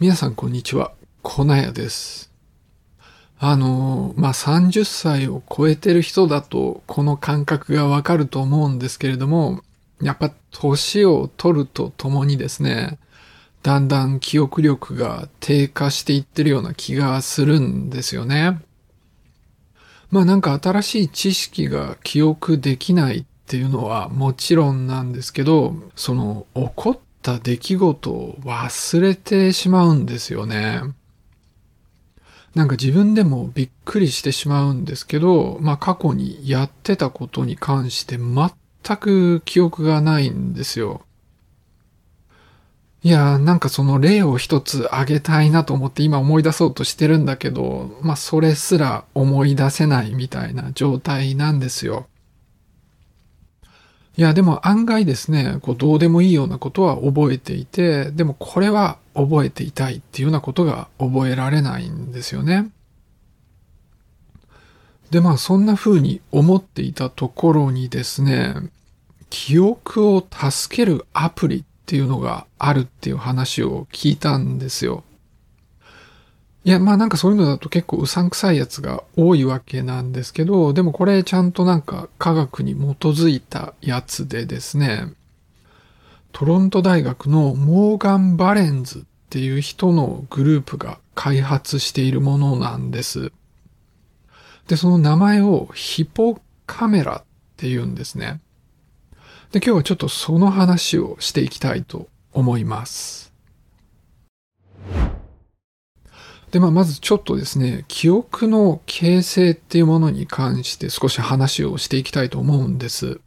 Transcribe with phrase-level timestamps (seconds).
[0.00, 0.94] 皆さんこんにちは。
[1.20, 2.32] コナヤです。
[3.38, 9.60] あの、まあ、30歳を超えてる人だとこの感覚がわかると思うんですけれども、
[10.00, 12.98] やっぱ年を取るとともにですね、
[13.62, 18.58] だんだん記憶力が低下していってるような気がするんですよね。
[20.10, 30.80] まあなんか新しい知識が記憶できないっていうのはもちろんなんですけど、その起こった出来事を忘れてしまうんですよね。
[32.54, 41.02] なんか自分でもびっくりしてしまうんですけど、まあ過去にやってたことに関して全く記憶がないんですよ。
[43.02, 52.08] いやなんかその例を一つ挙げたいなと思って今思い出そうとしてるんだけど、まあそれすら思い出せないみたいな状態なんですよ。
[54.20, 62.70] いや、でも案外ですね、こうどうでもいいようなことは覚えていて、でもこれは覚えていたいっていうようなことが覚えられないんですよね。
[65.10, 68.56] で、まあそんな風に思っていたところにですね、
[69.30, 75.02] 記憶を助けるアプリっていうのがあるっていう話を聞いたんですよ。
[76.62, 85.14] いや、まあなんかそういうのだと結構うさんくさいやつが多いわけなんですけど、でもこれちゃんとなんか科学に基づいたやつでですね、
[86.32, 93.32] トロント大学のモーガン・バレンズっていう人のグループが開発しているものなんです。
[94.68, 97.24] で、その名前をヒポカメラっ
[97.56, 98.40] て言うんですね。
[99.50, 103.32] で、今日はちょっとその話をしていきたいと思います。
[106.50, 113.20] で、まあ、まずちょっとですね、記憶の形成っていうものに関して少し話をしていきたいと思うんです。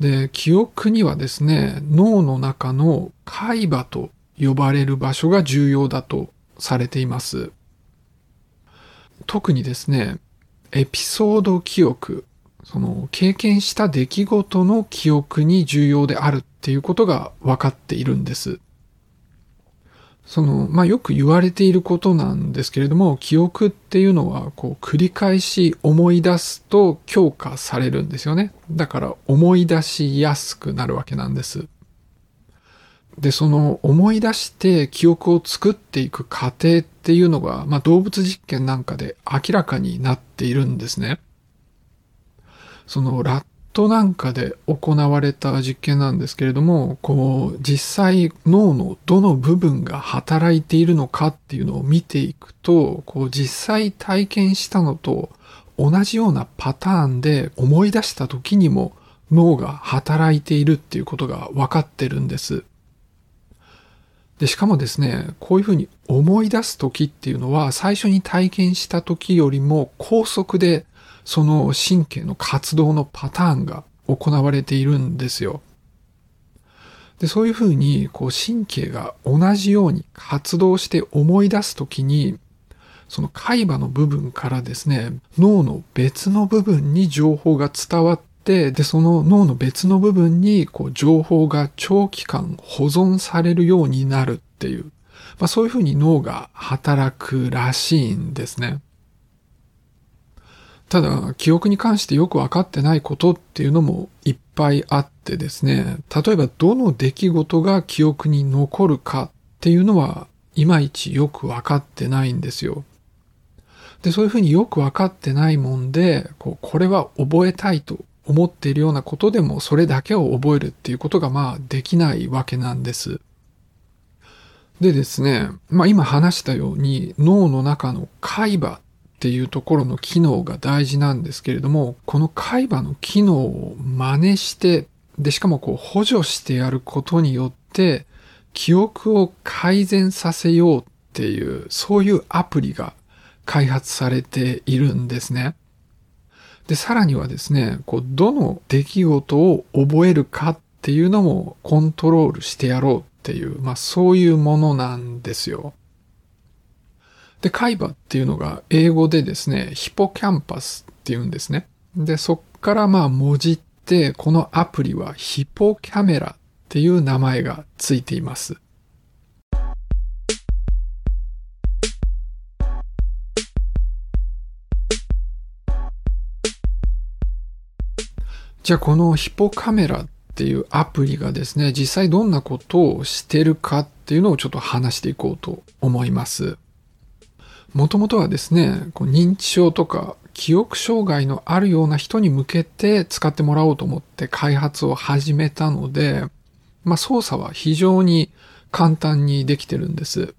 [0.00, 7.50] で、記憶にはですね、脳の中の海馬と呼ばれる場所が重要だとされています。
[9.26, 10.18] 特にですね、
[10.72, 12.24] エピソード記憶
[12.64, 18.58] その経験した出来事の記憶に重要であるっていうことが分かっているんです。
[20.26, 28.52] その、まあ、よく言われていることなんですけれども、記憶っていうのは、こう、繰り返し思い出すと強化されるんですよね。
[28.70, 31.66] だから思い出しやすくなるわけなんです。
[33.18, 41.20] で、その思い出して記憶を作っていく過程っていうのが、まあ、動物実験なんかで明らかになっているんですね。
[42.86, 55.30] そのラットなんかで行われた実験なんですけれども、こう、実際脳のどの部分が働いているのかっていうのを見ていくと、こう、実際体験したのと
[55.76, 58.92] 同じようなパターンで思い出した時にも
[59.32, 62.62] 脳が働いているっていうことが分かってるんです。
[64.38, 70.86] で、しかもですね、こういうふうに思い出す時っていうのは最初に体験した時よりも高速で
[71.24, 75.62] その神経の活動のパターンが行われているんですよ。
[77.18, 82.38] で、そういうふうに、こう、神経が同じように活動して思い出すときに、
[83.08, 94.90] その海馬の部分からですね、脳の別の部分に情報が伝わって、で、その脳の別の部分に、こう、情報が長期間保存されるようになるっていう、
[95.38, 98.80] まあそういうふうに脳が働くらしいんですね。
[100.94, 112.84] ただ、記憶に関してよくわかってないことっていうのもいっぱいあってですね、例えばどの出来事が記憶に残るかっていうのは、いまいちよくわかってないんですよ。
[114.02, 123.20] で、そういうふうによくわかってないもんで、こう、これは覚えたいと思っているようなことでも、それだけを覚えるっていうことがまあできないわけなんです。
[124.80, 128.78] でですね、まあ今話したように脳の中の海馬
[129.14, 134.86] っていうところの機能が大事なんですけれども、この海馬の機能を真似して、
[135.18, 138.06] で、しかもこう補助してやることによって、
[138.52, 142.92] 記憶を改善させようっていう、そういうアプリが
[143.44, 145.54] 開発されているんですね。
[146.66, 155.74] で、さらにはですね、こう、どの出来事を覚えるかっていうのもコントロールしてやろうっていう、まあそういうものなんですよ。
[157.44, 161.68] で、海馬っていうのが英語でですね、ヒポキャンパスっていうんですね。
[161.94, 168.56] で、そっからまあ文字って、このアプリはヒポキャメラっていう名前がついています。
[178.62, 186.58] じゃあこのヒポカメラっっていうアプリがですね、実際どんなことをしてるかっていうのをちょっと話していこうと思います。
[187.74, 196.24] もともとはですね、こう認知症とか記憶障害のあるような人に向けて使ってもらおうと思って開発を始めたので、
[196.84, 198.30] まあ操作は非常に
[198.70, 200.34] 簡単にできてるんです。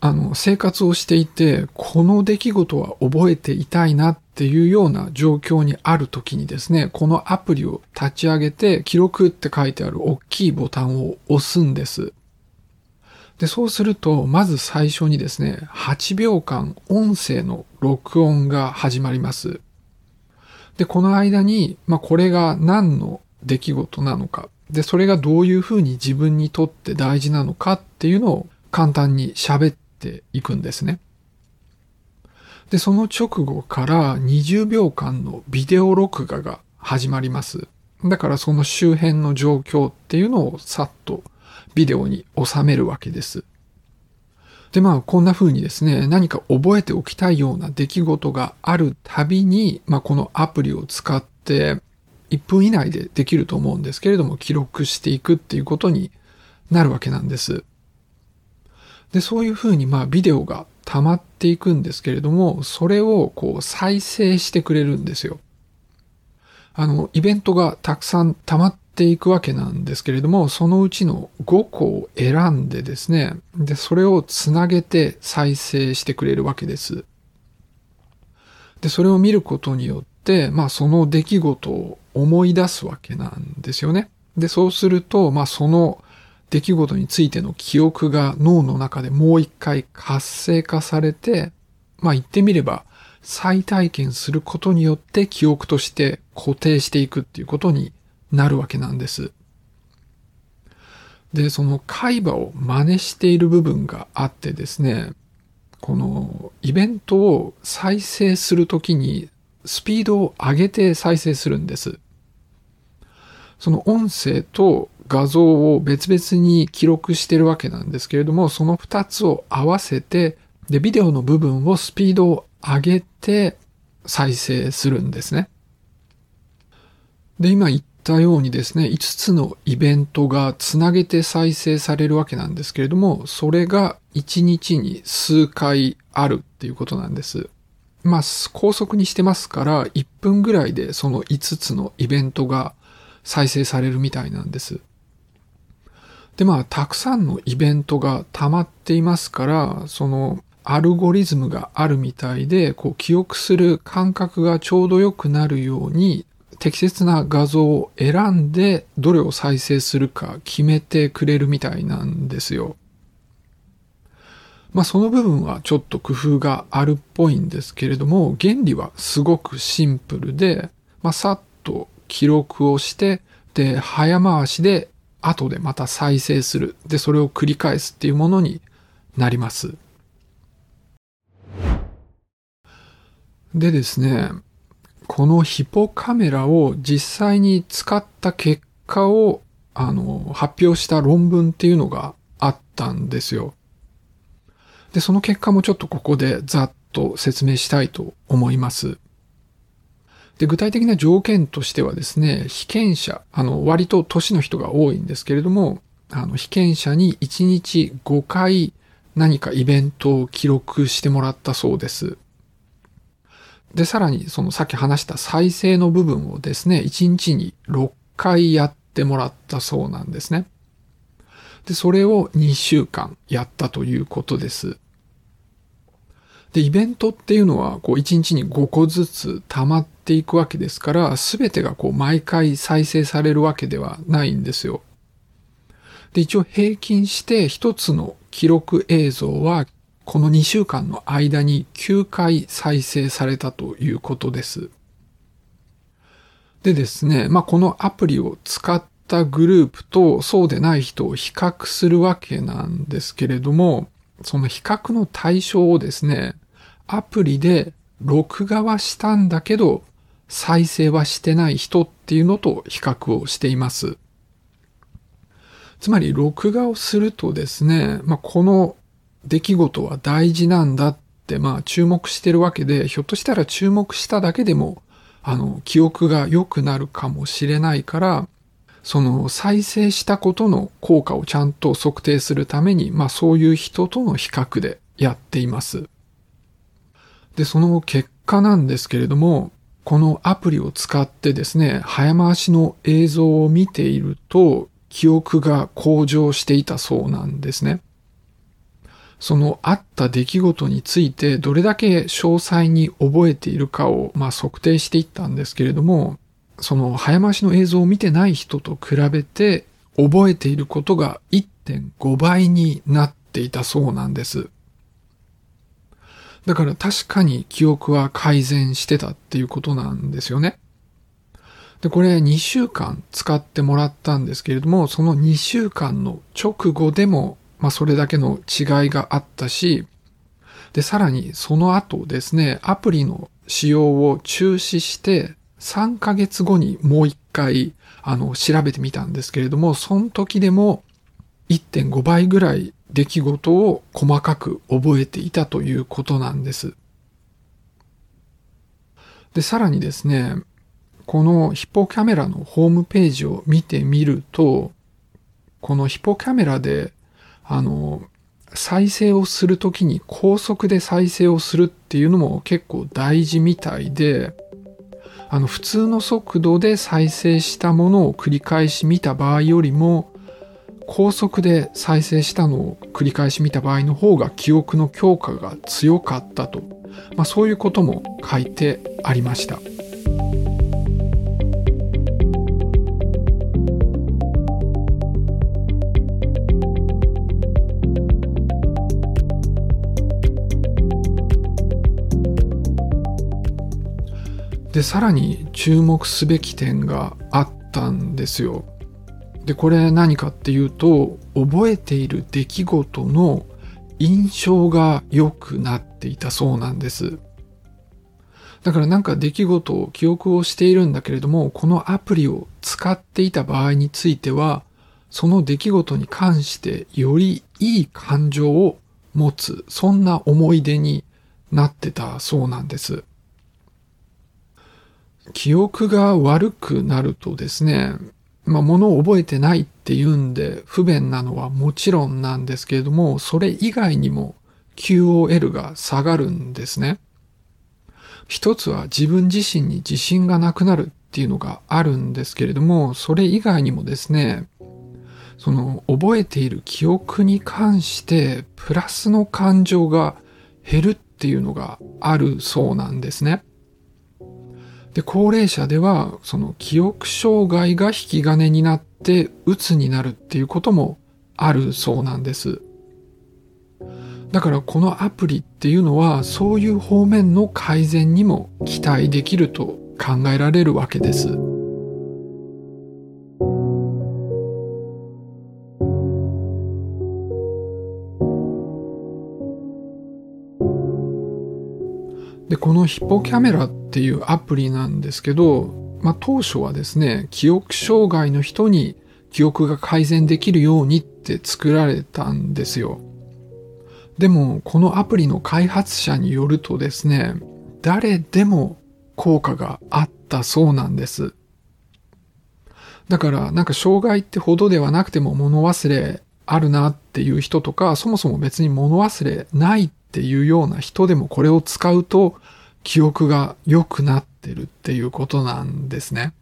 [0.00, 12.12] あの、生活をしていて、この出来事は覚えていたいなっていうような状況にある時にですね、このアプリを立ち上げて、記録って書いてある大きいボタンを押すんです。
[13.38, 19.60] で、そうすると、まず最初にですね、8秒間音声の録音が始まります。
[20.76, 30.98] で、この間に、まあ、これが何の出来事なのか、で、それがどういうふうに自分にとって大事なのかっていうのを簡単に喋っていくんですね。
[32.70, 37.68] で、その直後から20秒間のビデオ録画が始まります。
[38.04, 41.22] だからその周辺の状況っていうのをさっと
[41.74, 43.44] ビデオに収めるわけです。
[44.72, 51.80] で、まあ、こんな風にですね、何か覚えておきたいような出来事があるたびに、まあ、このアプリを使って
[52.30, 56.10] 1分以内でできると思うんですけれども、記録していくっていうことに
[56.70, 57.64] なるわけなんです。
[59.12, 65.38] で、そういうふうにまあビデオが溜まっていくんですけれども、それをこう再生してくれるんですよ。
[66.72, 77.04] あの、イベントがたくさん溜まっていくわけなんですけれども、そのうちの5個を選んでですね、で、それをつなげて再生してくれるわけです。
[78.80, 84.08] で、それを見ることによって、まあその出来事を思い出すわけなんですよね。
[84.36, 86.02] で、そうすると、まあその
[86.50, 91.50] 出来事についての記憶が脳の中でもう一回活性化されて、
[91.98, 92.84] まあ言ってみれば
[93.22, 97.92] 再体験することによって記憶として固定していくっていうことに
[98.34, 99.32] なるわけなんです。
[101.32, 105.12] で、その海馬を真似している部分があってですね、
[105.80, 109.28] このイベントを再生するときに
[109.64, 111.98] スピードを上げて再生するんです。
[113.58, 120.38] その音声と画像を別々に記録してるわけなんですけれども、その二つを合わせて、
[120.68, 123.56] で、ビデオの部分をスピードを上げて
[124.06, 125.48] 再生するんですね。
[127.38, 137.48] で、今言ったようにですね、5つのイベントがつなげて再生されるわけなんですけれども、それが1日に数回あるっていうことなんです。
[138.02, 138.20] まあ、
[138.52, 142.74] 高速にしてますから、1分ぐらいでその5つのイベントが
[143.22, 144.80] 再生されるみたいなんです。
[146.36, 156.26] で、まあ、たくさんのイベントが溜まっていますから、その、アルゴリズムがあるみたいで、こう、記憶する感覚がちょうど良くなるように、
[156.58, 162.76] 適切な画像を選んで、どれを再生するか決めてくれるみたいなんですよ。
[164.72, 170.70] まあ、その部分はちょっと工夫があるっぽいんですけれども、原理はすごくシンプルで、
[171.02, 173.22] まあ、さっと記録をして、
[173.54, 174.88] で、早回しで
[175.22, 176.76] 後でまた再生する。
[176.86, 178.60] で、それを繰り返すっていうものに
[179.16, 179.74] なります。
[183.54, 184.30] でですね、
[185.06, 189.42] このヒポカメラを実際に使った結果を
[189.74, 193.54] あの発表した論文っていうのがあったんですよ。
[194.92, 198.98] で、その結果もちょっとここでざっと説明したいと思います。
[200.38, 208.72] で、具体的な条件としてはですね、被験者、あの、割と年の人が多いんですけれども、あの、被験者に1日5回
[209.16, 212.18] 何かイベントを記録してもらったそうです。
[213.74, 220.46] で、さらに、そのさっき話した再生の部分をですね、1日に6回やってもらったそうなんですね。
[221.66, 224.78] で、それを2週間やったということです。
[226.52, 234.82] で、イベントっていうのは、こう、1日に5個ずつ溜まっていくわけですから、すべてがこう、毎回再生されるわけではないんですよ。
[236.12, 239.66] で、一応平均して一つの記録映像は、
[240.04, 244.70] この2週間の間に9回再生されたということです。
[246.62, 253.88] でですね、まあ、このアプリを使ったグループとそうでない人を比較するわけなんですけれども、
[254.22, 256.34] その比較の対象をですね、
[256.86, 259.82] アプリで録画はしたんだけど、
[260.28, 263.96] 再生はしてない人っていうのと比較をしています。
[265.80, 268.76] つまり、録画をするとですね、まあ、この
[269.26, 274.82] 出来事は大事なんだって、まあ、注目してるわけで、ひょっとしたら注目しただけでも、
[275.22, 278.28] あの、記憶が良くなるかもしれないから、
[278.82, 285.88] その再生したことの効果をちゃんと測定するために、まあそういう人との比較でやっています。
[287.36, 289.50] で、その結果なんですけれども、
[289.84, 297.80] このアプリを使ってですね、早回しの映像を見ていると、記憶が向上していたそうなんですね。
[299.24, 306.18] そのあった出来事についてどれだけ詳細に覚えているかを、まあ、測定していったんですけれども、
[306.58, 309.64] その早回しの映像を見てない人と比べて
[309.96, 314.50] 覚えていることが1.5倍になっていたそうなんです。
[316.44, 320.58] だから確かに記憶は改善してたっていうことなんですよね。
[321.80, 329.86] で、これ2週間使ってもらったんですけれども、その2週間の直後でも、まあそれだけの違いがあったし、
[330.74, 340.84] で、さらにその後ですね、アプリの使用を中止して、3ヶ月後にもう一回、あの、調べてみたんですけれども、その時でも
[341.48, 346.74] 1.5倍ぐらい出来事を細かく覚えていたということなんです。
[349.32, 350.34] で、さらにですね、
[351.06, 354.72] このヒポキャメラのホームページを見てみると、
[355.62, 356.92] このヒポキャメラで、
[357.44, 358.02] あの、
[358.54, 364.32] 再生をするときに高速で再生をするっていうのも結構大事みたいで、
[365.28, 370.12] あの普通の速度で再生したものを繰り返し見た場合よりも
[370.86, 376.62] 高速で再生したのを繰り返し見た場合の方が記憶の強化が強かったと、
[377.16, 379.58] まあ、そういうことも書いてありました。
[394.74, 398.64] で、さらに注目すべき点があったんですよ。
[399.44, 403.46] で、これ何かっていうと、覚えている出来事の
[404.00, 407.20] 印象が良くなっていたそうなんです。
[408.64, 414.64] だからなんか出来事を記憶をしているんだけれども、このアプリを使っていた場合については、
[415.08, 418.80] その出来事に関してよりいい感情を
[419.14, 421.04] 持つ、そんな思い出に
[421.52, 423.04] なってたそうなんです。
[425.32, 427.94] 記憶が悪くなるとですね、
[428.44, 434.34] まあ、物を覚えてないっていうんで不便なのはもちろんなんですけれども、それ以外にも
[434.76, 436.98] QOL が下がるんですね。
[438.28, 444.48] 一つは自分自身に自信がなくなるっていうのがあるんですけれども、それ以外にもですね、
[445.38, 450.16] その覚えている記憶に関してプラスの感情が
[450.68, 453.42] 減るっていうのがあるそうなんですね。
[454.94, 460.98] で、高齢者では、その記憶障害が引き金になって鬱になるっていうことも
[461.36, 462.62] あるそうなんです。
[464.30, 471.53] だからこのアプリっていうのはそういう方面の改善にも期待できると考えられるわけです。
[482.54, 488.94] で、このヒポキャメラっていうアプリなんですけど、まあ、当初はですね、記憶障害の人に
[489.32, 493.00] 記憶が改善できるようにって作られたんですよ。
[494.18, 497.34] でも、このアプリの開発者によるとですね、
[497.82, 498.76] 誰でも
[499.16, 501.34] 効果があったそうなんです。
[503.08, 512.36] だから、なんか障害ってほどではなくても物忘れあるなっていう人とか、そもそも別に物忘れないっていうような人でもこれを使うと
[512.84, 516.32] 記憶が良くなってるっていうことなんですね。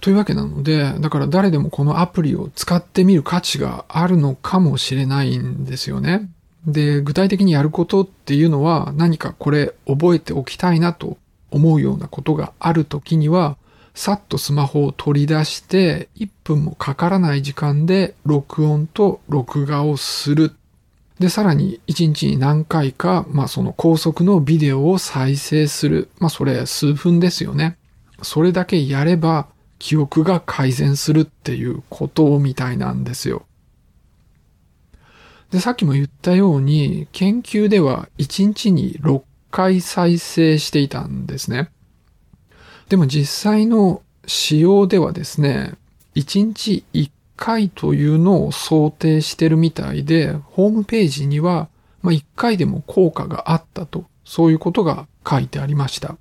[0.00, 6.28] というわけなので、だから誰でもこのアプリを使ってみる価値があるのかもしれないんですよね。
[6.66, 11.16] で、具体的にやることっていうのは何かこれ覚えておきたいなと
[11.50, 13.56] 思うようなことがあるときには、
[13.94, 20.52] さっとスマホを取り出して1分もかからない時間で録音と録画をする
[21.18, 26.10] で、さらに1日に何回か、まあその高速のビデオを再生する。
[26.18, 27.76] まあそれ数分ですよね。
[28.22, 29.48] それだけやれば
[29.78, 33.46] 記憶が改善するっていうことみたいなんですよ。
[35.50, 41.70] で、さっきも言ったように、研究では1日に6回再生していたんですね。
[42.88, 45.72] でも実際の使用ではですね、
[46.14, 51.68] 1日1回というのを想定してるみたいで、ホームページには、
[52.02, 56.16] まあ、1回でも効果があったと、そういうことが書いてありました。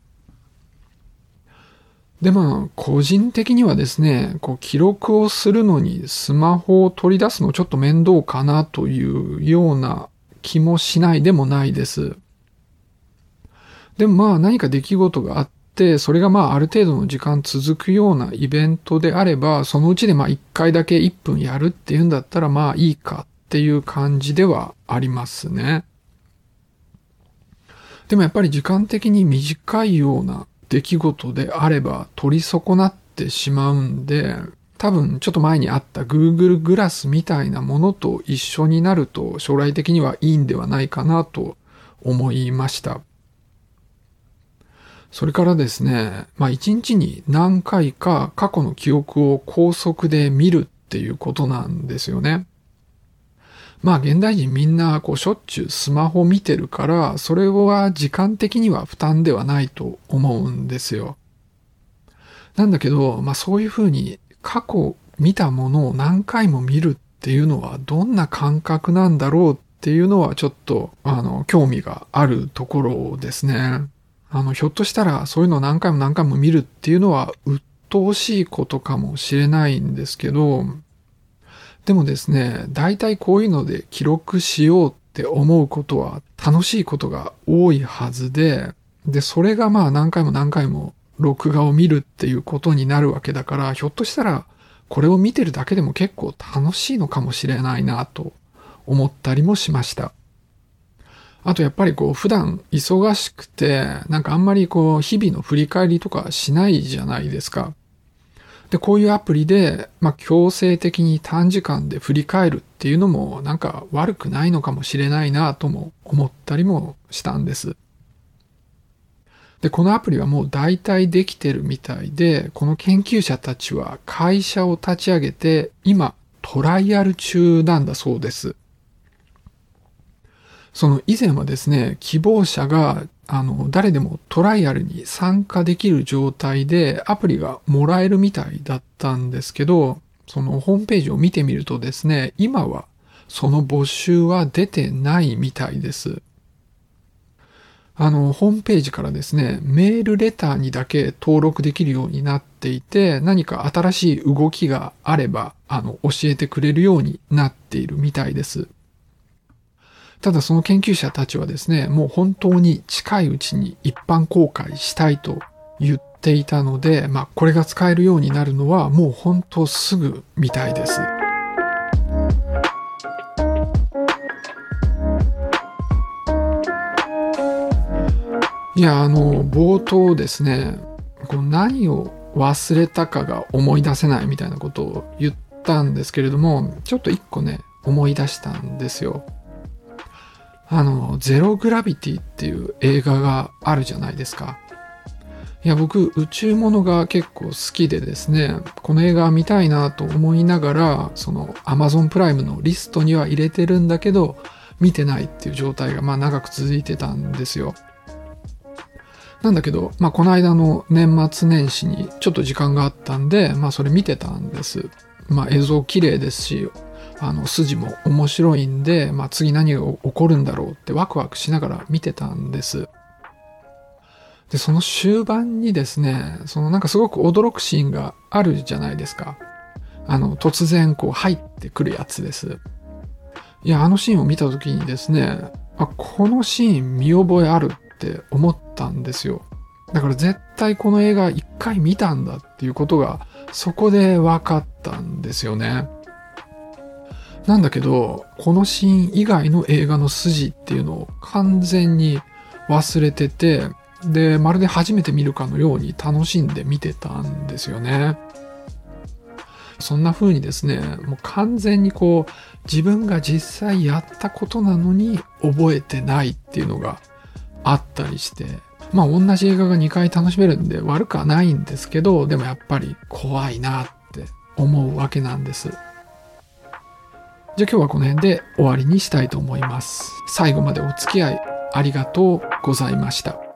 [2.21, 10.09] で、まあ、個人的にはですね、こう記録をするのにスマホを取り出すのちょっと面倒かなというような
[10.41, 12.15] 気もしないでもないです。
[13.97, 15.49] でもまあ何か出来事があっ、
[15.99, 25.83] それがまあある程度の時間続くようなイベントであれば、そのうちでまあ1回だけ1分やるっていうんだったらまあいいかっていう感じではありますね。
[28.07, 34.35] でもやっぱり時間的に短いような出来事であれば取り損なってしまうんで、
[34.77, 41.57] 多分ちょっと前にあった Google グラスみたいなものと一緒になると将来的にはいいんではないかなと
[42.01, 43.01] 思いました。
[45.11, 52.45] それからですね、まあ一日に何回か過去の記憶を高速で見るっていうことなんですよね。
[53.81, 61.17] まあ現代人みんなこうしょっちゅうスマホ見てるから、それは時間的には負担ではないと思うんですよ。
[62.55, 73.87] なんだけど、まあそういうふうに過去見たものを何回も見るっていうのはどんな感覚なんだろうっていうのはちょっとあの興味があるところですね。
[74.29, 80.65] あのひょっとしたらそういうのを何回も何回も見るっていうのは鬱陶しいことかもしれないんですけど、
[81.85, 88.73] でもですね、大体こういうので記録しようって思うことは楽しいことが多いはずで、
[89.05, 94.45] で、それがまあ何回も何回も録画を見るっていうことになるわけだから、ひょっとしたら
[94.89, 98.33] これを見てるだけでも結構楽しいのかもしれないなと
[98.85, 100.11] 思ったりもしました。
[101.47, 107.73] あとやっぱりこう普段忙しくて、なんかあんまりこう日々の振り返りとかしないじゃないですか。
[108.69, 117.77] で、こういうアプリで、まあ、強制的に短時間で振り返るっていうのも、なんか悪くないのかもしれないなとも思ったりもしたんです。
[119.61, 128.57] で、このアプリはもう大体できてるみたいで、この研究者たちは会社を立ち上げて、今、トライアル中なんだそうです。
[130.77, 142.85] その以前はですね、希望者があの、誰でもトライアルに参加できる状態でアプリがもらえるみたいだったんですけど、そのホームページを見てみるとですね、今は
[143.27, 146.21] その募集は出てないみたいです。
[147.95, 158.67] あの、ホームページからですね、メールレターにだけ登録できるようになっていて、何か新しい動きがあれば、あの、教えてくれるようになっているみたいです。
[160.21, 165.39] ただその研究者たちはですね、もう本当に近いうちに一般公開したいと
[165.79, 170.99] 言っていたので、まあこれが使えるようになるのはもう本当すぐみたいです。
[178.75, 180.77] いや、あの、冒頭ですね、
[181.27, 189.25] こ何を忘れたかが思い出せないみたいなことを言ったんですけれども、ちょっと一個ね、思い出したんですよ。
[190.69, 194.57] あの、ゼログラビティっていう映画があるじゃないですか。
[195.63, 204.37] いや、僕、宇宙ものが結構好きでですね、この映画見たいなと思いながら、その Amazon プライムのリストには入れてるんだけど、
[204.79, 207.73] 見てないっていう状態がまあ長く続いてたんですよ。
[209.41, 214.89] なんだけど、まあこの間の年末年始にちょっと時間があったんで、まあそれ見てたんです。
[215.29, 216.69] まあ映像綺麗ですし、
[217.19, 222.87] あの筋も面白いんで、まあ、次何が起こるんだろうってワクワクしながら見てたんです。
[224.49, 229.37] で、その終盤にですね、そのなんかすごく驚くシーンがあるじゃないですか。
[230.07, 232.59] あの、突然こう入ってくるやつです。
[233.63, 239.41] いや、あのシーンを見た時にですね、あ、このシーン見覚えあるって思ったんですよ。
[239.93, 245.87] だから絶対この映画一回見たんだっていうことがそこで分かったんですよね。
[247.47, 252.19] なんだけど、このシーン以外の映画の筋っていうのを完全に
[252.69, 253.69] 忘れてて、
[254.03, 258.19] で、まるで初めて見るかのように楽しんで見てたんですよね。
[259.79, 262.31] そんな風にですね、もう完全にこう、
[262.65, 266.99] 自分が実際やったことなのに覚えてないっていうのが
[267.63, 268.45] あったりして、
[268.91, 274.25] まあ同じ映画が2回楽しめるんで悪くはないんですけど、でもやっぱり怖いなって
[274.57, 275.69] 思うわけなんです。
[277.57, 280.11] じゃあ今日はこの辺で終わりにしたいと思います。
[280.27, 281.41] 最後までお付き合い
[281.73, 283.46] ありがとうございました。